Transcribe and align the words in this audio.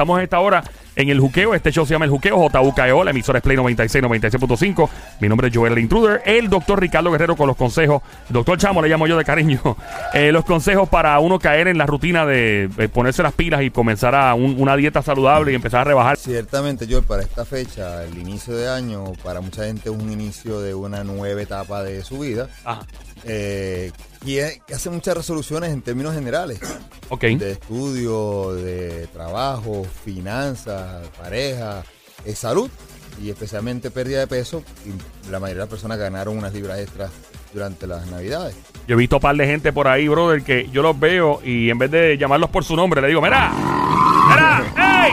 Estamos 0.00 0.18
a 0.18 0.22
esta 0.22 0.40
hora 0.40 0.64
en 0.96 1.10
el 1.10 1.20
Juqueo. 1.20 1.54
Este 1.54 1.70
show 1.70 1.84
se 1.84 1.92
llama 1.92 2.06
El 2.06 2.10
Juqueo, 2.10 2.48
JUKEO. 2.48 3.04
La 3.04 3.10
emisora 3.10 3.36
es 3.36 3.42
Play 3.44 3.54
96, 3.58 4.02
96.5. 4.02 4.88
Mi 5.20 5.28
nombre 5.28 5.48
es 5.48 5.54
Joel 5.54 5.74
el 5.74 5.78
Intruder. 5.80 6.22
El 6.24 6.48
doctor 6.48 6.80
Ricardo 6.80 7.10
Guerrero 7.12 7.36
con 7.36 7.46
los 7.46 7.54
consejos. 7.54 8.00
Doctor 8.30 8.56
Chamo, 8.56 8.80
le 8.80 8.88
llamo 8.88 9.06
yo 9.06 9.18
de 9.18 9.24
cariño. 9.26 9.60
Eh, 10.12 10.32
los 10.32 10.44
consejos 10.44 10.88
para 10.88 11.16
uno 11.20 11.38
caer 11.38 11.68
en 11.68 11.78
la 11.78 11.86
rutina 11.86 12.26
de 12.26 12.68
eh, 12.78 12.88
ponerse 12.88 13.22
las 13.22 13.32
pilas 13.32 13.62
y 13.62 13.70
comenzar 13.70 14.14
a 14.14 14.34
un- 14.34 14.56
una 14.60 14.74
dieta 14.74 15.02
saludable 15.02 15.52
y 15.52 15.54
empezar 15.54 15.82
a 15.82 15.84
rebajar. 15.84 16.16
Ciertamente, 16.16 16.86
Joel, 16.90 17.04
para 17.04 17.22
esta 17.22 17.44
fecha, 17.44 18.02
el 18.04 18.18
inicio 18.18 18.56
de 18.56 18.68
año, 18.68 19.12
para 19.22 19.40
mucha 19.40 19.66
gente 19.66 19.88
es 19.88 19.94
un 19.96 20.10
inicio 20.10 20.60
de 20.60 20.74
una 20.74 21.04
nueva 21.04 21.40
etapa 21.40 21.84
de 21.84 22.02
su 22.02 22.18
vida. 22.18 22.48
Ajá. 22.64 22.80
Eh, 23.24 23.92
y 24.24 24.38
hace 24.38 24.90
muchas 24.90 25.16
resoluciones 25.16 25.70
en 25.70 25.82
términos 25.82 26.14
generales, 26.14 26.60
Ok. 27.08 27.22
de 27.22 27.52
estudio, 27.52 28.52
de 28.54 29.06
trabajo, 29.12 29.86
finanzas, 30.04 31.08
pareja, 31.18 31.82
eh, 32.24 32.34
salud 32.34 32.70
y 33.22 33.30
especialmente 33.30 33.90
pérdida 33.90 34.20
de 34.20 34.26
peso. 34.26 34.62
Y 34.86 35.30
la 35.30 35.40
mayoría 35.40 35.62
de 35.62 35.66
las 35.66 35.70
personas 35.70 35.98
ganaron 35.98 36.36
unas 36.38 36.52
libras 36.52 36.78
extras 36.78 37.10
durante 37.52 37.86
las 37.86 38.06
navidades. 38.06 38.54
Yo 38.86 38.94
he 38.94 38.98
visto 38.98 39.16
un 39.16 39.22
par 39.22 39.36
de 39.36 39.46
gente 39.46 39.72
por 39.72 39.88
ahí, 39.88 40.08
brother, 40.08 40.42
que 40.42 40.68
yo 40.70 40.82
los 40.82 40.98
veo 40.98 41.40
y 41.44 41.70
en 41.70 41.78
vez 41.78 41.90
de 41.90 42.16
llamarlos 42.16 42.50
por 42.50 42.64
su 42.64 42.76
nombre, 42.76 43.00
le 43.00 43.08
digo, 43.08 43.20
mira, 43.20 43.52
mira, 44.28 45.06
¡ey! 45.06 45.12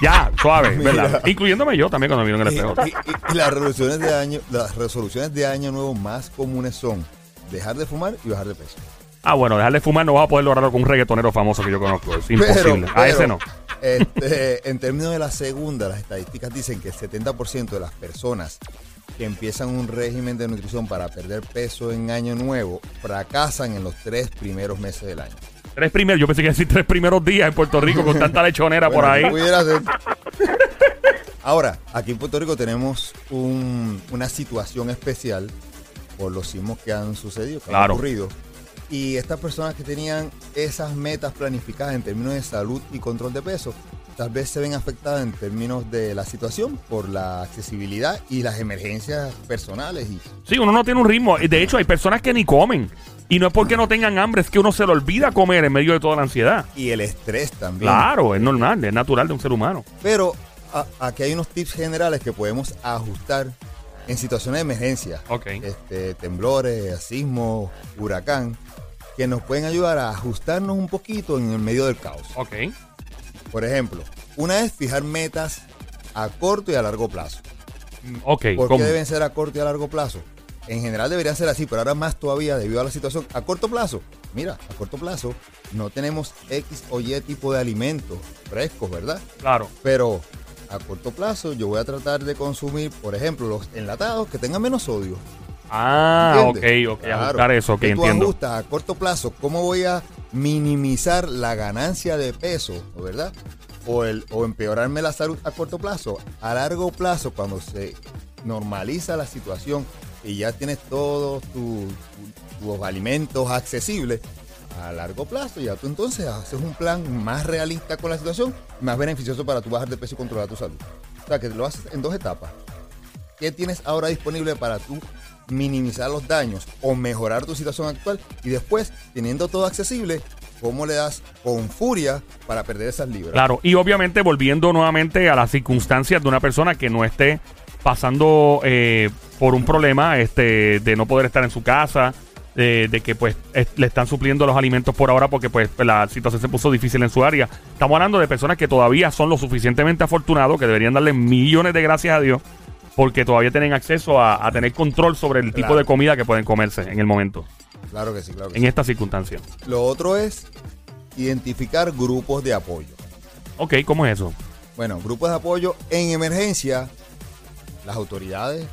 Ya, 0.00 0.30
suave, 0.40 0.76
¿verdad? 0.78 1.22
Incluyéndome 1.26 1.76
yo 1.76 1.88
también 1.90 2.10
cuando 2.10 2.24
miro 2.24 2.36
en 2.40 2.46
el 2.46 2.54
espejo. 2.54 2.74
y- 2.86 2.90
y- 2.90 3.32
y 3.32 3.34
las 3.34 3.52
resoluciones 3.52 3.98
de 3.98 4.14
año, 4.14 4.40
las 4.50 4.76
resoluciones 4.76 5.34
de 5.34 5.46
año 5.46 5.72
nuevo 5.72 5.94
más 5.94 6.30
comunes 6.30 6.76
son 6.76 7.04
dejar 7.50 7.76
de 7.76 7.86
fumar 7.86 8.14
y 8.24 8.28
bajar 8.30 8.46
de 8.46 8.54
peso. 8.54 8.76
Ah, 9.24 9.34
bueno, 9.34 9.56
dejar 9.56 9.72
de 9.72 9.80
fumar 9.80 10.06
no 10.06 10.12
vas 10.14 10.24
a 10.24 10.28
poder 10.28 10.44
lograrlo 10.44 10.70
con 10.70 10.82
un 10.82 10.88
reggaetonero 10.88 11.32
famoso 11.32 11.62
que 11.64 11.70
yo 11.70 11.80
conozco. 11.80 12.14
Es 12.14 12.24
Pero- 12.28 12.40
imposible. 12.46 12.86
a 12.88 12.94
pero, 12.94 13.04
ese 13.06 13.26
no. 13.26 13.38
este, 13.82 14.70
en 14.70 14.78
términos 14.78 15.10
de 15.12 15.18
la 15.18 15.30
segunda, 15.30 15.88
las 15.88 15.98
estadísticas 15.98 16.52
dicen 16.54 16.80
que 16.80 16.88
el 16.88 16.94
70% 16.94 17.70
de 17.70 17.80
las 17.80 17.92
personas 17.92 18.58
que 19.16 19.24
empiezan 19.24 19.68
un 19.70 19.88
régimen 19.88 20.38
de 20.38 20.46
nutrición 20.46 20.86
para 20.86 21.08
perder 21.08 21.40
peso 21.42 21.90
en 21.90 22.10
año 22.12 22.36
nuevo 22.36 22.80
fracasan 23.02 23.74
en 23.74 23.82
los 23.82 23.96
tres 24.04 24.28
primeros 24.30 24.78
meses 24.78 25.02
del 25.08 25.18
año. 25.20 25.34
Tres 25.78 25.92
primeros, 25.92 26.18
yo 26.18 26.26
pensé 26.26 26.42
que 26.42 26.46
iba 26.46 26.50
a 26.50 26.54
decir 26.54 26.66
tres 26.66 26.84
primeros 26.84 27.24
días 27.24 27.46
en 27.46 27.54
Puerto 27.54 27.80
Rico 27.80 28.04
con 28.04 28.18
tanta 28.18 28.42
lechonera 28.42 28.88
por 28.90 29.04
Bueno, 29.04 29.12
ahí. 29.12 29.30
pudiera 29.30 29.62
ser. 29.62 29.80
Ahora, 31.44 31.78
aquí 31.92 32.10
en 32.10 32.18
Puerto 32.18 32.40
Rico 32.40 32.56
tenemos 32.56 33.12
un- 33.30 34.02
una 34.10 34.28
situación 34.28 34.90
especial 34.90 35.48
por 36.18 36.32
los 36.32 36.48
sismos 36.48 36.80
que 36.80 36.92
han 36.92 37.14
sucedido, 37.14 37.60
que 37.60 37.66
Claro. 37.70 37.84
han 37.84 37.90
ocurrido. 37.92 38.28
Y 38.90 39.14
estas 39.18 39.38
personas 39.38 39.76
que 39.76 39.84
tenían 39.84 40.32
esas 40.56 40.96
metas 40.96 41.32
planificadas 41.32 41.94
en 41.94 42.02
términos 42.02 42.34
de 42.34 42.42
salud 42.42 42.82
y 42.92 42.98
control 42.98 43.32
de 43.32 43.42
peso, 43.42 43.72
tal 44.16 44.30
vez 44.30 44.50
se 44.50 44.58
ven 44.58 44.74
afectadas 44.74 45.22
en 45.22 45.30
términos 45.30 45.88
de 45.92 46.12
la 46.12 46.24
situación 46.24 46.76
por 46.88 47.08
la 47.08 47.42
accesibilidad 47.42 48.18
y 48.28 48.42
las 48.42 48.58
emergencias 48.58 49.32
personales. 49.46 50.08
Y 50.10 50.18
Sí, 50.44 50.58
uno 50.58 50.72
no 50.72 50.82
tiene 50.82 51.00
un 51.00 51.08
ritmo. 51.08 51.38
De 51.38 51.62
hecho, 51.62 51.76
hay 51.76 51.84
personas 51.84 52.20
que 52.20 52.34
ni 52.34 52.44
comen. 52.44 52.90
Y 53.30 53.38
no 53.38 53.48
es 53.48 53.52
porque 53.52 53.76
no 53.76 53.88
tengan 53.88 54.18
hambre, 54.18 54.40
es 54.40 54.48
que 54.50 54.58
uno 54.58 54.72
se 54.72 54.86
le 54.86 54.92
olvida 54.92 55.32
comer 55.32 55.64
en 55.64 55.72
medio 55.72 55.92
de 55.92 56.00
toda 56.00 56.16
la 56.16 56.22
ansiedad. 56.22 56.64
y 56.74 56.90
el 56.90 57.00
estrés 57.02 57.50
también. 57.52 57.90
Claro, 57.92 58.34
es 58.34 58.40
normal, 58.40 58.82
es 58.84 58.92
natural 58.92 59.26
de 59.28 59.34
un 59.34 59.40
ser 59.40 59.52
humano. 59.52 59.84
Pero 60.02 60.32
a- 60.72 60.86
aquí 61.00 61.24
hay 61.24 61.32
unos 61.34 61.48
tips 61.48 61.72
generales 61.72 62.20
que 62.20 62.32
podemos 62.32 62.74
ajustar 62.82 63.48
en 64.06 64.16
situaciones 64.16 64.58
de 64.58 64.62
emergencia. 64.62 65.20
Este, 65.62 66.14
temblores, 66.14 66.98
sismos, 67.00 67.70
huracán, 67.98 68.56
que 69.18 69.26
nos 69.26 69.42
pueden 69.42 69.66
ayudar 69.66 69.98
a 69.98 70.08
ajustarnos 70.10 70.78
un 70.78 70.88
poquito 70.88 71.38
en 71.38 71.52
el 71.52 71.58
medio 71.58 71.84
del 71.84 71.96
caos. 71.98 72.22
Ok. 72.34 72.54
Por 73.52 73.64
ejemplo, 73.64 74.02
una 74.36 74.60
es 74.60 74.72
fijar 74.72 75.02
metas 75.04 75.62
a 76.14 76.28
corto 76.28 76.72
y 76.72 76.76
a 76.76 76.82
largo 76.82 77.08
plazo. 77.10 77.40
Ok. 78.24 78.46
¿Por 78.56 78.68
¿cómo? 78.68 78.78
qué 78.78 78.84
deben 78.84 79.04
ser 79.04 79.22
a 79.22 79.30
corto 79.30 79.58
y 79.58 79.60
a 79.60 79.64
largo 79.64 79.88
plazo? 79.88 80.22
En 80.68 80.82
general 80.82 81.08
deberían 81.10 81.34
ser 81.34 81.48
así, 81.48 81.66
pero 81.66 81.80
ahora 81.80 81.94
más 81.94 82.16
todavía 82.16 82.56
debido 82.58 82.80
a 82.80 82.84
la 82.84 82.90
situación. 82.90 83.26
A 83.32 83.40
corto 83.42 83.68
plazo, 83.68 84.02
mira, 84.34 84.58
a 84.70 84.74
corto 84.74 84.98
plazo 84.98 85.34
no 85.72 85.90
tenemos 85.90 86.34
X 86.50 86.84
o 86.90 87.00
Y 87.00 87.18
tipo 87.22 87.52
de 87.52 87.60
alimentos 87.60 88.18
frescos, 88.50 88.90
¿verdad? 88.90 89.20
Claro. 89.40 89.68
Pero 89.82 90.20
a 90.70 90.78
corto 90.78 91.10
plazo 91.10 91.54
yo 91.54 91.68
voy 91.68 91.78
a 91.80 91.84
tratar 91.84 92.22
de 92.22 92.34
consumir, 92.34 92.90
por 92.90 93.14
ejemplo, 93.14 93.48
los 93.48 93.68
enlatados 93.74 94.28
que 94.28 94.36
tengan 94.38 94.60
menos 94.60 94.82
sodio. 94.84 95.16
Ah, 95.70 96.44
ok, 96.46 96.56
¿entiendes? 96.56 96.88
ok. 96.88 97.00
Claro. 97.00 97.22
Ajustar 97.24 97.52
eso, 97.52 97.72
ok, 97.74 97.80
Que 97.80 97.94
tú 97.94 98.00
entiendo. 98.02 98.24
ajustas 98.26 98.52
a 98.64 98.68
corto 98.68 98.94
plazo 98.94 99.32
cómo 99.40 99.62
voy 99.62 99.84
a 99.84 100.02
minimizar 100.32 101.28
la 101.28 101.54
ganancia 101.54 102.16
de 102.16 102.32
peso, 102.32 102.82
¿verdad? 103.02 103.32
O, 103.86 104.04
el, 104.04 104.24
o 104.30 104.44
empeorarme 104.44 105.00
la 105.02 105.12
salud 105.12 105.38
a 105.44 105.50
corto 105.50 105.78
plazo. 105.78 106.18
A 106.40 106.52
largo 106.54 106.90
plazo, 106.92 107.30
cuando 107.32 107.60
se 107.60 107.94
normaliza 108.44 109.16
la 109.16 109.26
situación 109.26 109.84
y 110.24 110.36
ya 110.36 110.52
tienes 110.52 110.78
todos 110.78 111.42
tu- 111.52 111.86
tu- 112.60 112.66
tus 112.76 112.82
alimentos 112.86 113.50
accesibles, 113.50 114.20
a 114.82 114.92
largo 114.92 115.24
plazo 115.24 115.60
ya 115.60 115.74
tú 115.76 115.86
entonces 115.88 116.26
haces 116.26 116.60
un 116.60 116.72
plan 116.74 117.24
más 117.24 117.46
realista 117.46 117.96
con 117.96 118.10
la 118.10 118.18
situación, 118.18 118.54
más 118.80 118.96
beneficioso 118.98 119.44
para 119.44 119.60
tu 119.60 119.70
bajar 119.70 119.88
de 119.88 119.96
peso 119.96 120.14
y 120.14 120.18
controlar 120.18 120.48
tu 120.48 120.56
salud. 120.56 120.76
O 121.24 121.26
sea, 121.28 121.38
que 121.38 121.48
lo 121.48 121.66
haces 121.66 121.82
en 121.92 122.00
dos 122.02 122.14
etapas. 122.14 122.50
¿Qué 123.38 123.52
tienes 123.52 123.82
ahora 123.84 124.08
disponible 124.08 124.56
para 124.56 124.78
tú 124.78 124.98
minimizar 125.48 126.10
los 126.10 126.26
daños 126.26 126.66
o 126.82 126.94
mejorar 126.94 127.44
tu 127.46 127.54
situación 127.54 127.86
actual? 127.88 128.18
Y 128.44 128.50
después, 128.50 128.92
teniendo 129.14 129.48
todo 129.48 129.66
accesible, 129.66 130.20
¿cómo 130.60 130.86
le 130.86 130.94
das 130.94 131.22
con 131.44 131.68
furia 131.68 132.22
para 132.46 132.62
perder 132.64 132.88
esas 132.88 133.08
libras? 133.08 133.32
Claro, 133.32 133.60
y 133.62 133.74
obviamente 133.74 134.22
volviendo 134.22 134.72
nuevamente 134.72 135.28
a 135.30 135.36
las 135.36 135.50
circunstancias 135.50 136.22
de 136.22 136.28
una 136.28 136.40
persona 136.40 136.74
que 136.76 136.90
no 136.90 137.04
esté 137.04 137.40
pasando 137.88 138.60
eh, 138.64 139.08
por 139.38 139.54
un 139.54 139.64
problema 139.64 140.18
este, 140.18 140.78
de 140.80 140.94
no 140.94 141.06
poder 141.06 141.24
estar 141.24 141.42
en 141.42 141.48
su 141.50 141.62
casa, 141.62 142.12
de, 142.54 142.86
de 142.88 143.00
que 143.00 143.14
pues 143.14 143.34
es- 143.54 143.68
le 143.76 143.86
están 143.86 144.06
supliendo 144.06 144.44
los 144.44 144.54
alimentos 144.58 144.94
por 144.94 145.08
ahora 145.08 145.28
porque 145.28 145.48
pues 145.48 145.70
la 145.78 146.06
situación 146.06 146.42
se 146.42 146.50
puso 146.50 146.70
difícil 146.70 147.02
en 147.02 147.08
su 147.08 147.24
área. 147.24 147.48
Estamos 147.72 147.94
hablando 147.96 148.18
de 148.18 148.28
personas 148.28 148.58
que 148.58 148.68
todavía 148.68 149.10
son 149.10 149.30
lo 149.30 149.38
suficientemente 149.38 150.04
afortunados, 150.04 150.58
que 150.60 150.66
deberían 150.66 150.92
darle 150.92 151.14
millones 151.14 151.72
de 151.72 151.80
gracias 151.80 152.14
a 152.14 152.20
Dios, 152.20 152.42
porque 152.94 153.24
todavía 153.24 153.50
tienen 153.50 153.72
acceso 153.72 154.20
a, 154.20 154.46
a 154.46 154.52
tener 154.52 154.74
control 154.74 155.16
sobre 155.16 155.40
el 155.40 155.46
tipo 155.54 155.68
Claro. 155.68 155.76
de 155.76 155.84
comida 155.86 156.14
que 156.14 156.26
pueden 156.26 156.44
comerse 156.44 156.82
en 156.82 157.00
el 157.00 157.06
momento, 157.06 157.46
Claro 157.90 158.12
que 158.12 158.20
sí, 158.20 158.32
claro 158.32 158.50
que 158.50 158.56
en 158.58 158.62
sí. 158.64 158.68
estas 158.68 158.86
circunstancias. 158.86 159.40
Lo 159.66 159.82
otro 159.82 160.14
es 160.18 160.46
identificar 161.16 161.90
grupos 161.92 162.44
de 162.44 162.52
apoyo. 162.52 162.88
Ok, 163.56 163.76
¿cómo 163.86 164.04
es 164.04 164.12
eso? 164.12 164.34
Bueno, 164.76 165.00
grupos 165.02 165.30
de 165.30 165.36
apoyo 165.36 165.74
en 165.88 166.10
emergencia, 166.10 166.88
las 167.88 167.96
autoridades 167.96 168.66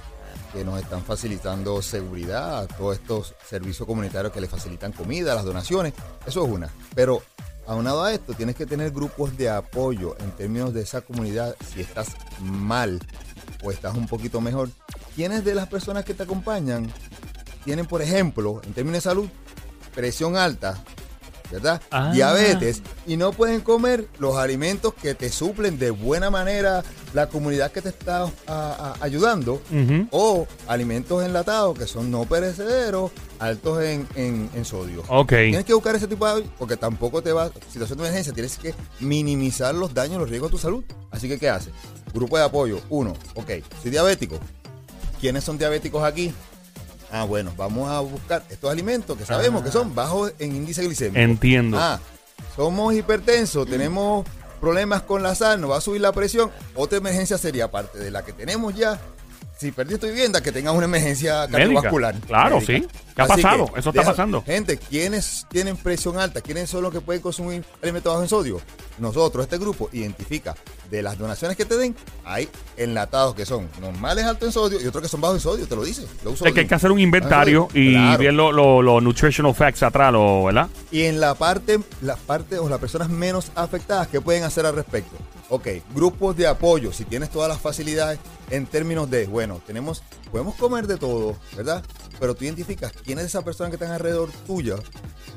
que 0.51 0.65
nos 0.65 0.77
están 0.77 1.01
facilitando 1.01 1.81
seguridad, 1.81 2.67
todos 2.77 2.97
estos 2.97 3.33
servicios 3.47 3.87
comunitarios 3.87 4.33
que 4.33 4.41
les 4.41 4.49
facilitan 4.49 4.91
comida, 4.91 5.33
las 5.33 5.45
donaciones, 5.45 5.93
eso 6.27 6.45
es 6.45 6.51
una. 6.51 6.69
Pero 6.93 7.23
aunado 7.65 8.03
a 8.03 8.11
esto, 8.11 8.33
tienes 8.33 8.57
que 8.57 8.65
tener 8.65 8.91
grupos 8.91 9.37
de 9.37 9.49
apoyo 9.49 10.17
en 10.19 10.31
términos 10.31 10.73
de 10.73 10.81
esa 10.81 10.99
comunidad 10.99 11.55
si 11.73 11.79
estás 11.79 12.09
mal 12.41 12.99
o 13.63 13.71
estás 13.71 13.95
un 13.95 14.05
poquito 14.05 14.41
mejor. 14.41 14.69
¿Quiénes 15.15 15.45
de 15.45 15.55
las 15.55 15.69
personas 15.69 16.03
que 16.03 16.13
te 16.13 16.23
acompañan 16.23 16.91
tienen, 17.63 17.85
por 17.85 18.01
ejemplo, 18.01 18.59
en 18.65 18.73
términos 18.73 19.01
de 19.01 19.09
salud, 19.09 19.29
presión 19.95 20.35
alta, 20.35 20.83
¿verdad? 21.51 21.81
Ah. 21.91 22.11
Diabetes 22.13 22.81
y 23.07 23.17
no 23.17 23.31
pueden 23.31 23.61
comer 23.61 24.07
los 24.19 24.35
alimentos 24.37 24.93
que 24.93 25.13
te 25.15 25.29
suplen 25.29 25.77
de 25.79 25.91
buena 25.91 26.29
manera 26.29 26.83
la 27.13 27.27
comunidad 27.29 27.71
que 27.71 27.81
te 27.81 27.89
está 27.89 28.23
a- 28.23 28.29
a- 28.47 28.95
ayudando 29.01 29.61
o 30.11 30.47
alimentos 30.67 31.23
enlatados 31.23 31.77
que 31.77 31.85
son 31.87 32.11
no 32.11 32.25
perecederos, 32.25 33.11
altos 33.39 33.81
en, 33.83 34.07
en- 34.15 34.49
en 34.53 34.65
sodio. 34.65 35.03
Tienes 35.51 35.65
que 35.65 35.73
buscar 35.73 35.95
ese 35.95 36.07
tipo 36.07 36.27
de 36.27 36.43
porque 36.57 36.77
tampoco 36.77 37.21
te 37.21 37.31
va, 37.31 37.51
situación 37.71 37.97
de 37.99 38.05
emergencia, 38.05 38.33
tienes 38.33 38.57
que 38.57 38.73
minimizar 38.99 39.73
los 39.75 39.93
daños, 39.93 40.19
los 40.19 40.29
riesgos 40.29 40.49
a 40.49 40.51
tu 40.51 40.57
salud. 40.57 40.83
Así 41.11 41.27
que, 41.29 41.37
¿qué 41.39 41.49
haces? 41.49 41.71
Grupo 42.13 42.37
de 42.37 42.43
apoyo, 42.43 42.79
uno, 42.89 43.13
ok, 43.35 43.51
soy 43.81 43.91
diabético. 43.91 44.39
¿Quiénes 45.21 45.43
son 45.43 45.57
diabéticos 45.57 46.03
aquí? 46.03 46.33
Ah, 47.17 47.23
bueno, 47.23 47.53
vamos 47.55 47.89
a 47.89 48.01
buscar 48.01 48.43
estos 48.49 48.69
alimentos 48.69 49.17
que 49.17 49.25
sabemos 49.25 49.63
que 49.63 49.71
son 49.71 49.95
bajos 49.95 50.33
en 50.37 50.53
índice 50.55 50.83
glicémico. 50.83 51.17
Entiendo. 51.19 51.77
Ah, 51.79 51.99
somos 52.55 52.93
hipertensos, 52.93 53.65
tenemos 53.67 54.25
problemas 54.59 55.01
con 55.03 55.23
la 55.23 55.33
sal, 55.35 55.61
nos 55.61 55.71
va 55.71 55.77
a 55.77 55.81
subir 55.81 56.01
la 56.01 56.11
presión. 56.11 56.51
Otra 56.75 56.97
emergencia 56.97 57.37
sería, 57.37 57.65
aparte 57.65 57.99
de 57.99 58.11
la 58.11 58.25
que 58.25 58.33
tenemos 58.33 58.75
ya, 58.75 58.99
si 59.57 59.71
perdiste 59.71 60.07
tu 60.07 60.13
vivienda, 60.13 60.41
que 60.43 60.51
tengas 60.51 60.73
una 60.75 60.85
emergencia 60.85 61.47
cardiovascular. 61.47 62.15
Claro, 62.27 62.59
Médica. 62.59 62.73
sí. 62.79 62.87
¿Qué 63.15 63.21
ha 63.21 63.25
Así 63.25 63.41
pasado? 63.41 63.63
Eso 63.77 63.89
está 63.89 64.01
deja- 64.01 64.11
pasando. 64.11 64.43
Gente, 64.43 64.77
¿quiénes 64.77 65.45
tienen 65.49 65.77
presión 65.77 66.17
alta? 66.19 66.41
¿Quiénes 66.41 66.69
son 66.69 66.83
los 66.83 66.91
que 66.91 66.99
pueden 66.99 67.21
consumir 67.21 67.63
alimentos 67.81 68.11
bajos 68.11 68.23
en 68.25 68.29
sodio? 68.29 68.61
Nosotros, 68.97 69.45
este 69.45 69.57
grupo, 69.57 69.89
identifica 69.93 70.53
de 70.89 71.01
las 71.01 71.17
donaciones 71.17 71.57
que 71.57 71.65
te 71.65 71.77
den, 71.77 71.95
hay 72.23 72.47
enlatados 72.77 73.35
que 73.35 73.45
son 73.45 73.67
normales 73.81 74.25
altos 74.25 74.47
en 74.47 74.51
sodio 74.53 74.81
y 74.81 74.85
otros 74.87 75.01
que 75.03 75.09
son 75.09 75.21
bajos 75.21 75.37
en 75.37 75.41
sodio, 75.41 75.67
te 75.67 75.75
lo 75.75 75.83
dice. 75.83 76.05
Lo 76.23 76.31
uso 76.31 76.45
Es 76.45 76.53
que 76.53 76.61
hay 76.61 76.67
que 76.67 76.75
hacer 76.75 76.91
un 76.91 76.99
inventario 76.99 77.67
y 77.73 77.93
Claro. 77.93 78.19
ver 78.19 78.33
los 78.33 78.53
lo, 78.53 78.81
lo 78.81 79.01
nutritional 79.01 79.53
facts 79.55 79.83
atrás, 79.83 80.11
lo- 80.13 80.45
¿verdad? 80.45 80.67
Y 80.91 81.03
en 81.03 81.19
la 81.19 81.33
parte, 81.35 81.79
las 82.01 82.19
partes 82.19 82.59
o 82.59 82.69
las 82.69 82.79
personas 82.79 83.09
menos 83.09 83.51
afectadas, 83.55 84.07
¿qué 84.07 84.21
pueden 84.21 84.43
hacer 84.43 84.65
al 84.65 84.75
respecto? 84.75 85.15
Ok, 85.49 85.67
grupos 85.93 86.35
de 86.35 86.47
apoyo, 86.47 86.91
si 86.91 87.05
tienes 87.05 87.29
todas 87.29 87.49
las 87.49 87.59
facilidades 87.59 88.19
en 88.49 88.65
términos 88.65 89.09
de, 89.09 89.27
bueno, 89.27 89.61
tenemos, 89.65 90.01
podemos 90.31 90.55
comer 90.55 90.87
de 90.87 90.97
todo, 90.97 91.35
¿verdad? 91.55 91.83
Pero 92.19 92.33
tú 92.33 92.45
identificas 92.45 92.91
quiénes 92.93 93.23
de 93.25 93.27
esas 93.27 93.43
personas 93.43 93.69
que 93.71 93.75
están 93.75 93.91
alrededor 93.91 94.29
tuya 94.47 94.75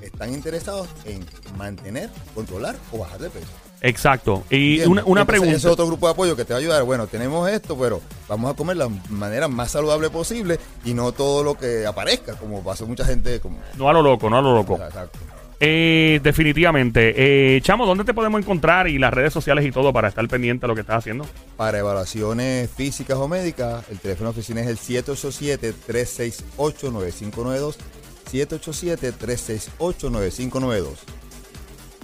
están 0.01 0.33
interesados 0.33 0.89
en 1.05 1.27
mantener, 1.59 2.09
controlar 2.35 2.77
o 2.93 2.99
bajar 2.99 3.19
de 3.19 3.31
peso. 3.31 3.47
Exacto. 3.81 4.45
Y 4.51 4.81
una, 4.81 5.05
una 5.05 5.25
pregunta. 5.25 5.55
Ese 5.55 5.69
es 5.69 5.73
otro 5.73 5.87
grupo 5.87 6.07
de 6.07 6.13
apoyo 6.13 6.37
que 6.37 6.45
te 6.45 6.53
va 6.53 6.59
a 6.59 6.61
ayudar. 6.61 6.83
Bueno, 6.85 7.07
tenemos 7.07 7.49
esto, 7.49 7.79
pero 7.79 8.01
vamos 8.29 8.51
a 8.51 8.55
comer 8.55 8.77
la 8.77 8.89
manera 9.09 9.49
más 9.49 9.71
saludable 9.71 10.11
posible 10.11 10.59
y 10.85 10.95
no 10.95 11.13
todo 11.13 11.45
lo 11.45 11.57
que 11.57 11.87
aparezca, 11.87 12.35
como 12.35 12.63
pasó 12.63 12.87
mucha 12.87 13.05
gente. 13.05 13.41
Como, 13.41 13.59
No 13.77 13.89
a 13.89 13.93
lo 13.93 14.03
loco, 14.03 14.29
no 14.29 14.39
a 14.39 14.43
lo 14.43 14.55
loco. 14.55 14.75
Exacto. 14.75 15.19
Eh, 15.61 16.21
definitivamente. 16.23 17.57
Eh, 17.57 17.61
Chamo, 17.63 17.85
¿dónde 17.85 18.05
te 18.05 18.15
podemos 18.15 18.41
encontrar? 18.41 18.87
Y 18.89 18.99
las 18.99 19.13
redes 19.13 19.33
sociales 19.33 19.65
y 19.65 19.73
todo 19.73 19.93
para 19.93 20.09
estar 20.09 20.27
pendiente 20.29 20.63
de 20.63 20.69
lo 20.69 20.75
que 20.75 20.83
estás 20.83 20.99
haciendo. 20.99 21.27
Para 21.57 21.79
evaluaciones 21.79 22.71
físicas 22.71 23.17
o 23.19 23.27
médicas, 23.27 23.85
el 23.91 23.99
teléfono 23.99 24.33
de 24.33 24.39
oficina 24.39 24.61
es 24.61 24.69
el 24.69 24.79
787-368-9592. 24.79 27.77
787-368-9592. 28.31 30.91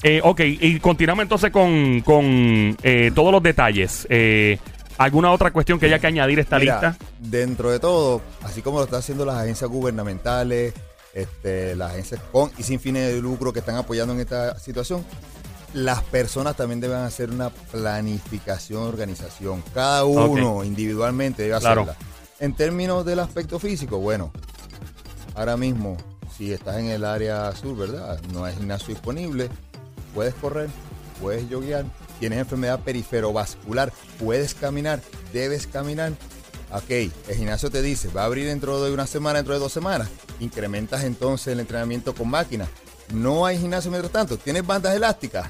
Eh, 0.06 0.20
ok, 0.22 0.40
y 0.44 0.78
continuamos 0.80 1.22
entonces 1.22 1.50
con, 1.50 2.02
con 2.02 2.76
eh, 2.82 3.10
todos 3.14 3.32
los 3.32 3.42
detalles. 3.42 4.06
Eh, 4.10 4.58
¿Alguna 4.98 5.32
otra 5.32 5.50
cuestión 5.50 5.80
que 5.80 5.86
haya 5.86 5.98
que 5.98 6.06
añadir 6.06 6.38
a 6.38 6.42
esta 6.42 6.58
Mira, 6.58 6.74
lista? 6.74 6.96
Dentro 7.18 7.70
de 7.70 7.80
todo, 7.80 8.20
así 8.42 8.60
como 8.60 8.78
lo 8.78 8.84
están 8.84 8.98
haciendo 8.98 9.24
las 9.24 9.36
agencias 9.36 9.70
gubernamentales, 9.70 10.74
este, 11.14 11.74
las 11.74 11.92
agencias 11.92 12.20
con 12.30 12.50
y 12.58 12.62
sin 12.64 12.78
fines 12.80 13.14
de 13.14 13.20
lucro 13.22 13.50
que 13.52 13.60
están 13.60 13.76
apoyando 13.76 14.12
en 14.12 14.20
esta 14.20 14.58
situación, 14.58 15.02
las 15.72 16.02
personas 16.02 16.54
también 16.54 16.80
deben 16.82 16.98
hacer 16.98 17.30
una 17.30 17.48
planificación, 17.48 18.82
organización. 18.82 19.64
Cada 19.72 20.04
uno 20.04 20.64
individualmente 20.64 21.44
debe 21.44 21.58
Claro. 21.60 21.80
hacerla. 21.82 21.96
En 22.40 22.54
términos 22.54 23.06
del 23.06 23.20
aspecto 23.20 23.58
físico, 23.58 23.98
bueno, 23.98 24.32
ahora 25.34 25.56
mismo, 25.56 25.96
si 26.36 26.52
estás 26.52 26.76
en 26.76 26.90
el 26.90 27.06
área 27.06 27.50
sur, 27.52 27.74
¿verdad? 27.74 28.20
No 28.34 28.44
hay 28.44 28.54
gimnasio 28.54 28.88
disponible, 28.88 29.48
puedes 30.14 30.34
correr, 30.34 30.70
puedes 31.20 31.48
yoguear, 31.48 31.84
tienes 32.20 32.38
enfermedad 32.38 32.80
periferovascular, 32.80 33.92
puedes 34.18 34.54
caminar, 34.54 35.00
debes 35.32 35.66
caminar. 35.66 36.12
Ok, 36.72 36.90
el 36.90 37.36
gimnasio 37.36 37.70
te 37.70 37.82
dice, 37.82 38.08
va 38.08 38.22
a 38.22 38.24
abrir 38.24 38.46
dentro 38.46 38.82
de 38.82 38.92
una 38.92 39.06
semana, 39.06 39.38
dentro 39.38 39.54
de 39.54 39.60
dos 39.60 39.72
semanas. 39.72 40.08
Incrementas 40.40 41.04
entonces 41.04 41.48
el 41.48 41.60
entrenamiento 41.60 42.14
con 42.14 42.28
máquinas. 42.28 42.68
No 43.12 43.46
hay 43.46 43.58
gimnasio 43.58 43.90
mientras 43.90 44.12
tanto. 44.12 44.38
Tienes 44.38 44.66
bandas 44.66 44.94
elásticas. 44.94 45.48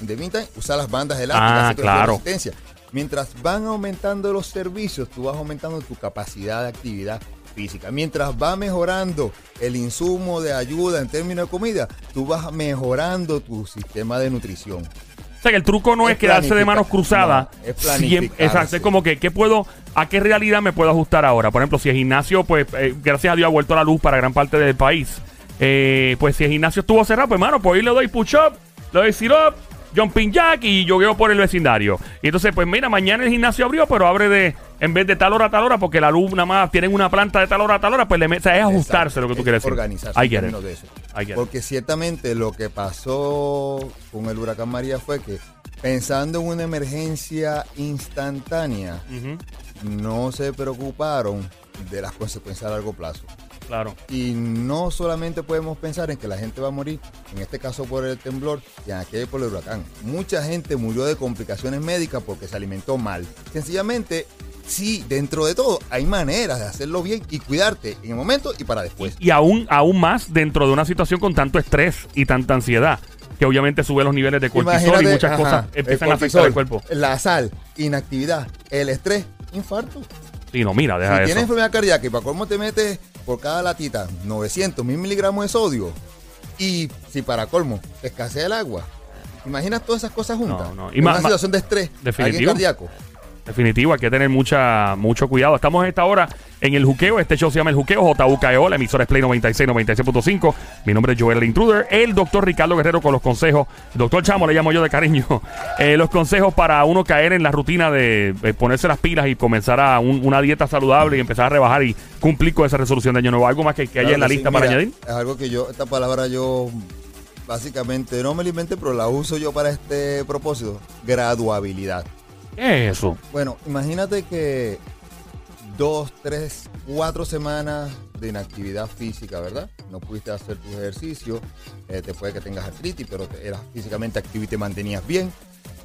De 0.00 0.16
meantime, 0.16 0.46
usa 0.56 0.76
las 0.76 0.90
bandas 0.90 1.18
elásticas. 1.18 1.70
Ah, 1.70 1.74
claro. 1.74 1.98
la 1.98 2.06
resistencia. 2.06 2.52
Mientras 2.92 3.42
van 3.42 3.66
aumentando 3.66 4.32
los 4.32 4.46
servicios, 4.46 5.08
tú 5.08 5.24
vas 5.24 5.36
aumentando 5.36 5.80
tu 5.80 5.96
capacidad 5.96 6.62
de 6.62 6.68
actividad 6.68 7.20
física. 7.54 7.90
Mientras 7.90 8.32
va 8.40 8.56
mejorando 8.56 9.32
el 9.60 9.76
insumo 9.76 10.40
de 10.40 10.52
ayuda 10.52 11.00
en 11.00 11.08
términos 11.08 11.46
de 11.46 11.50
comida, 11.50 11.88
tú 12.12 12.26
vas 12.26 12.52
mejorando 12.52 13.40
tu 13.40 13.66
sistema 13.66 14.18
de 14.18 14.30
nutrición. 14.30 14.82
O 14.82 15.42
sea, 15.44 15.50
que 15.50 15.56
el 15.58 15.62
truco 15.62 15.94
no 15.94 16.08
es, 16.08 16.14
Es 16.14 16.18
quedarse 16.18 16.54
de 16.54 16.62
planificar- 16.62 16.66
manos 16.66 16.86
cruzadas. 16.88 17.48
no, 17.62 17.68
es 17.68 17.74
planificarse. 17.74 18.44
exacto, 18.44 18.76
es 18.76 18.82
como 18.82 19.02
que, 19.02 19.18
¿qué 19.18 19.30
puedo, 19.30 19.66
¿a 19.94 20.08
qué 20.08 20.18
realidad 20.20 20.62
me 20.62 20.72
puedo 20.72 20.90
ajustar 20.90 21.24
ahora? 21.26 21.50
Por 21.50 21.60
ejemplo, 21.62 21.78
si 21.78 21.90
el 21.90 21.96
gimnasio, 21.96 22.44
pues, 22.44 22.66
eh, 22.78 22.94
gracias 23.02 23.32
a 23.32 23.36
Dios, 23.36 23.46
ha 23.46 23.50
vuelto 23.50 23.74
a 23.74 23.76
la 23.76 23.84
luz 23.84 24.00
para 24.00 24.16
gran 24.16 24.32
parte 24.32 24.58
del 24.58 24.74
país. 24.74 25.18
Eh, 25.60 26.16
pues 26.18 26.36
si 26.36 26.44
el 26.44 26.50
gimnasio 26.50 26.80
estuvo 26.80 27.04
cerrado, 27.04 27.28
pues, 27.28 27.40
mano, 27.40 27.60
pues 27.60 27.76
ahí 27.78 27.84
le 27.84 27.90
doy 27.90 28.08
push-up, 28.08 28.54
le 28.92 29.00
doy 29.00 29.12
sit-up, 29.12 29.54
jumping 29.94 30.32
jack 30.32 30.64
y 30.64 30.84
yogueo 30.86 31.14
por 31.16 31.30
el 31.30 31.38
vecindario. 31.38 31.98
Y 32.22 32.28
entonces, 32.28 32.52
pues 32.54 32.66
mira, 32.66 32.88
mañana 32.88 33.22
el 33.24 33.30
gimnasio 33.30 33.66
abrió, 33.66 33.86
pero 33.86 34.06
abre 34.08 34.28
de, 34.30 34.56
en 34.80 34.92
vez 34.94 35.06
de 35.06 35.16
tal 35.16 35.32
hora 35.32 35.46
a 35.46 35.50
tal 35.50 35.64
hora, 35.64 35.78
porque 35.78 36.00
la 36.00 36.10
luz 36.10 36.32
nada 36.32 36.46
más 36.46 36.70
tienen 36.70 36.92
una 36.92 37.08
planta 37.10 37.40
de 37.40 37.46
tal 37.46 37.60
hora 37.60 37.76
a 37.76 37.80
tal 37.80 37.94
hora, 37.94 38.06
pues 38.08 38.18
le 38.20 38.28
met- 38.28 38.38
o 38.38 38.42
sea, 38.42 38.56
es 38.58 38.62
ajustarse 38.64 39.18
Exacto, 39.18 39.20
lo 39.22 39.28
que 39.28 39.34
tú 39.34 39.40
es 39.40 39.44
quieres 39.44 39.62
decir. 39.62 39.72
Organizarse 39.72 40.24
it. 40.24 40.30
términos 40.30 40.62
de 40.64 40.72
eso. 40.72 40.86
I 41.14 41.18
get 41.20 41.28
it. 41.30 41.34
Porque 41.36 41.62
ciertamente 41.62 42.34
lo 42.34 42.52
que 42.52 42.70
pasó 42.70 43.78
con 44.12 44.26
el 44.26 44.38
huracán 44.38 44.68
María 44.68 44.98
fue 44.98 45.20
que 45.20 45.38
pensando 45.80 46.40
en 46.40 46.46
una 46.48 46.62
emergencia 46.64 47.64
instantánea, 47.76 49.00
no 49.82 50.32
se 50.32 50.52
preocuparon 50.52 51.48
de 51.90 52.00
las 52.02 52.12
consecuencias 52.12 52.70
a 52.70 52.74
largo 52.74 52.92
plazo. 52.92 53.22
claro. 53.66 53.94
Y 54.08 54.32
no 54.32 54.90
solamente 54.90 55.42
podemos 55.42 55.76
pensar 55.78 56.10
en 56.10 56.16
que 56.18 56.28
la 56.28 56.36
gente 56.38 56.60
va 56.60 56.68
a 56.68 56.70
morir, 56.70 57.00
en 57.34 57.40
este 57.42 57.58
caso 57.58 57.84
por 57.84 58.04
el 58.04 58.18
temblor 58.18 58.60
y 58.86 58.90
en 58.90 58.98
aquel 58.98 59.26
por 59.26 59.40
el 59.42 59.48
huracán. 59.48 59.82
Mucha 60.02 60.42
gente 60.44 60.76
murió 60.76 61.04
de 61.04 61.16
complicaciones 61.16 61.80
médicas 61.80 62.22
porque 62.24 62.46
se 62.46 62.56
alimentó 62.56 62.96
mal. 62.98 63.26
Sencillamente, 63.52 64.26
sí, 64.66 65.04
dentro 65.08 65.46
de 65.46 65.54
todo, 65.54 65.78
hay 65.90 66.06
maneras 66.06 66.58
de 66.60 66.66
hacerlo 66.66 67.02
bien 67.02 67.22
y 67.30 67.38
cuidarte 67.38 67.96
en 68.02 68.10
el 68.10 68.16
momento 68.16 68.52
y 68.58 68.64
para 68.64 68.82
después. 68.82 69.14
Y 69.18 69.30
aún, 69.30 69.66
aún 69.70 70.00
más 70.00 70.32
dentro 70.32 70.66
de 70.66 70.72
una 70.72 70.84
situación 70.84 71.20
con 71.20 71.34
tanto 71.34 71.58
estrés 71.58 72.06
y 72.14 72.26
tanta 72.26 72.54
ansiedad, 72.54 72.98
que 73.38 73.44
obviamente 73.46 73.82
sube 73.84 74.04
los 74.04 74.14
niveles 74.14 74.40
de 74.40 74.48
cortisol 74.50 74.74
y 74.74 74.86
Imagínate, 74.86 75.12
muchas 75.12 75.32
ajá, 75.32 75.42
cosas 75.42 75.66
empiezan 75.74 76.10
a 76.10 76.14
afectar 76.14 76.46
el 76.46 76.52
cuerpo. 76.52 76.82
La 76.90 77.18
sal, 77.18 77.50
inactividad, 77.76 78.46
el 78.70 78.88
estrés, 78.88 79.24
infarto. 79.52 80.00
Sí, 80.52 80.62
no, 80.62 80.72
mira, 80.72 80.98
deja 80.98 81.18
si 81.18 81.24
tienes 81.24 81.42
enfermedad 81.42 81.72
cardíaca 81.72 82.06
y 82.06 82.10
para 82.10 82.22
colmo 82.22 82.46
te 82.46 82.58
metes 82.58 83.00
por 83.26 83.40
cada 83.40 83.60
latita 83.62 84.06
900 84.24 84.84
mil 84.84 84.98
miligramos 84.98 85.44
de 85.44 85.48
sodio 85.48 85.92
y 86.58 86.88
si 87.10 87.22
para 87.22 87.46
colmo 87.46 87.80
escasea 88.04 88.46
el 88.46 88.52
agua, 88.52 88.84
imaginas 89.44 89.84
todas 89.84 90.04
esas 90.04 90.12
cosas 90.14 90.38
juntas. 90.38 90.68
No, 90.68 90.74
no. 90.74 90.92
Y 90.94 90.98
En 90.98 91.04
ma- 91.04 91.10
una 91.12 91.20
situación 91.22 91.50
de 91.50 91.58
estrés, 91.58 91.90
Definitivo. 92.02 92.52
cardíaco. 92.52 92.88
Definitivo, 93.44 93.92
hay 93.92 93.98
que 93.98 94.10
tener 94.10 94.28
mucha, 94.30 94.94
mucho 94.96 95.28
cuidado. 95.28 95.54
Estamos 95.56 95.84
a 95.84 95.88
esta 95.88 96.04
hora 96.06 96.28
en 96.62 96.72
el 96.74 96.84
juqueo. 96.84 97.20
Este 97.20 97.36
show 97.36 97.50
se 97.50 97.58
llama 97.58 97.68
El 97.68 97.76
Juqueo, 97.76 98.14
JUKEO, 98.14 98.70
la 98.70 98.76
emisora 98.76 99.04
es 99.04 99.08
Play 99.08 99.20
96, 99.20 99.68
96.5. 99.68 100.54
Mi 100.86 100.94
nombre 100.94 101.12
es 101.12 101.20
Joel 101.20 101.36
el 101.38 101.44
Intruder. 101.44 101.86
El 101.90 102.14
doctor 102.14 102.46
Ricardo 102.46 102.74
Guerrero 102.74 103.02
con 103.02 103.12
los 103.12 103.20
consejos. 103.20 103.66
Doctor 103.92 104.22
Chamo, 104.22 104.46
le 104.46 104.54
llamo 104.54 104.72
yo 104.72 104.82
de 104.82 104.88
cariño. 104.90 105.26
Eh, 105.76 105.96
los 105.96 106.08
consejos 106.08 106.54
para 106.54 106.84
uno 106.84 107.02
caer 107.02 107.32
en 107.32 107.42
la 107.42 107.50
rutina 107.50 107.90
de 107.90 108.32
eh, 108.44 108.54
ponerse 108.54 108.86
las 108.86 108.96
pilas 108.98 109.26
y 109.26 109.34
comenzar 109.34 109.80
a 109.80 109.98
un- 109.98 110.20
una 110.24 110.40
dieta 110.40 110.68
saludable 110.68 111.16
y 111.16 111.20
empezar 111.20 111.46
a 111.46 111.48
rebajar 111.48 111.82
y 111.82 111.96
cumplir 112.20 112.54
con 112.54 112.64
esa 112.64 112.76
resolución 112.76 113.14
de 113.14 113.18
año 113.18 113.32
nuevo. 113.32 113.46
¿Algo 113.48 113.64
más 113.64 113.74
que, 113.74 113.88
que 113.88 113.98
haya 113.98 114.14
en 114.14 114.20
la 114.20 114.28
sí, 114.28 114.34
lista 114.36 114.50
para 114.52 114.66
añadir? 114.66 114.92
Es 115.02 115.10
algo 115.10 115.36
que 115.36 115.50
yo, 115.50 115.68
esta 115.68 115.84
palabra 115.84 116.28
yo 116.28 116.70
básicamente 117.46 118.22
no 118.22 118.34
me 118.34 118.44
la 118.44 118.50
inventé, 118.50 118.76
pero 118.76 118.94
la 118.94 119.08
uso 119.08 119.36
yo 119.36 119.52
para 119.52 119.70
este 119.70 120.24
propósito. 120.24 120.80
Graduabilidad. 121.04 122.04
¿Qué 122.56 122.88
es 122.88 122.98
eso? 122.98 123.16
Bueno, 123.32 123.56
imagínate 123.66 124.22
que 124.22 124.78
dos, 125.76 126.12
tres, 126.22 126.64
cuatro 126.86 127.24
semanas 127.24 127.90
de 128.20 128.28
inactividad 128.28 128.86
física, 128.86 129.40
¿verdad? 129.40 129.68
No 129.90 130.00
pudiste 130.00 130.30
hacer 130.30 130.56
tu 130.58 130.68
ejercicio, 130.70 131.40
eh, 131.88 132.00
te 132.00 132.14
puede 132.14 132.32
que 132.32 132.40
tengas 132.40 132.64
artritis, 132.66 133.06
pero 133.10 133.26
te- 133.26 133.46
eras 133.46 133.60
físicamente 133.72 134.18
activo 134.20 134.44
y 134.44 134.46
te 134.46 134.56
mantenías 134.56 135.04
bien. 135.06 135.32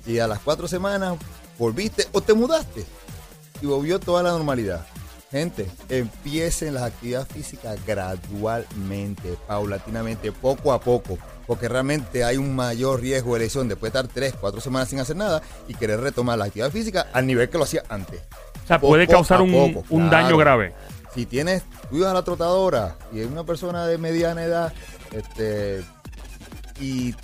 Y 0.06 0.20
a 0.20 0.28
las 0.28 0.40
cuatro 0.40 0.68
semanas 0.68 1.16
volviste 1.58 2.08
o 2.12 2.22
te 2.22 2.34
mudaste 2.34 2.86
y 3.62 3.66
volvió 3.66 4.00
toda 4.00 4.24
la 4.24 4.32
normalidad. 4.32 4.86
Gente, 5.32 5.68
empiecen 5.90 6.74
las 6.74 6.84
actividades 6.84 7.28
físicas 7.28 7.78
gradualmente, 7.86 9.36
paulatinamente, 9.48 10.32
poco 10.32 10.72
a 10.74 10.80
poco, 10.80 11.18
porque 11.50 11.68
realmente 11.68 12.24
hay 12.24 12.38
un 12.38 12.56
mayor 12.56 13.02
riesgo 13.02 13.34
de 13.34 13.40
lesión 13.40 13.68
después 13.68 13.92
de 13.92 13.98
estar 13.98 14.14
tres, 14.14 14.36
cuatro 14.40 14.62
semanas 14.62 14.88
sin 14.88 15.00
hacer 15.00 15.16
nada 15.16 15.42
y 15.68 15.74
querer 15.74 16.00
retomar 16.00 16.38
la 16.38 16.46
actividad 16.46 16.70
física 16.70 17.08
al 17.12 17.26
nivel 17.26 17.50
que 17.50 17.58
lo 17.58 17.64
hacía 17.64 17.82
antes. 17.90 18.22
O 18.64 18.68
sea, 18.68 18.80
puede 18.80 19.08
causar 19.08 19.42
un, 19.42 19.74
poco, 19.74 19.84
un 19.90 20.10
claro. 20.10 20.26
daño 20.26 20.38
grave. 20.38 20.76
Si 21.16 21.26
tienes, 21.26 21.64
tú 21.90 21.98
ibas 21.98 22.12
a 22.12 22.14
la 22.14 22.22
trotadora 22.22 22.98
y 23.12 23.22
es 23.22 23.26
una 23.26 23.46
persona 23.46 23.88
de 23.88 23.98
mediana 23.98 24.44
edad, 24.44 24.72
este, 25.12 25.84
y 26.80 27.16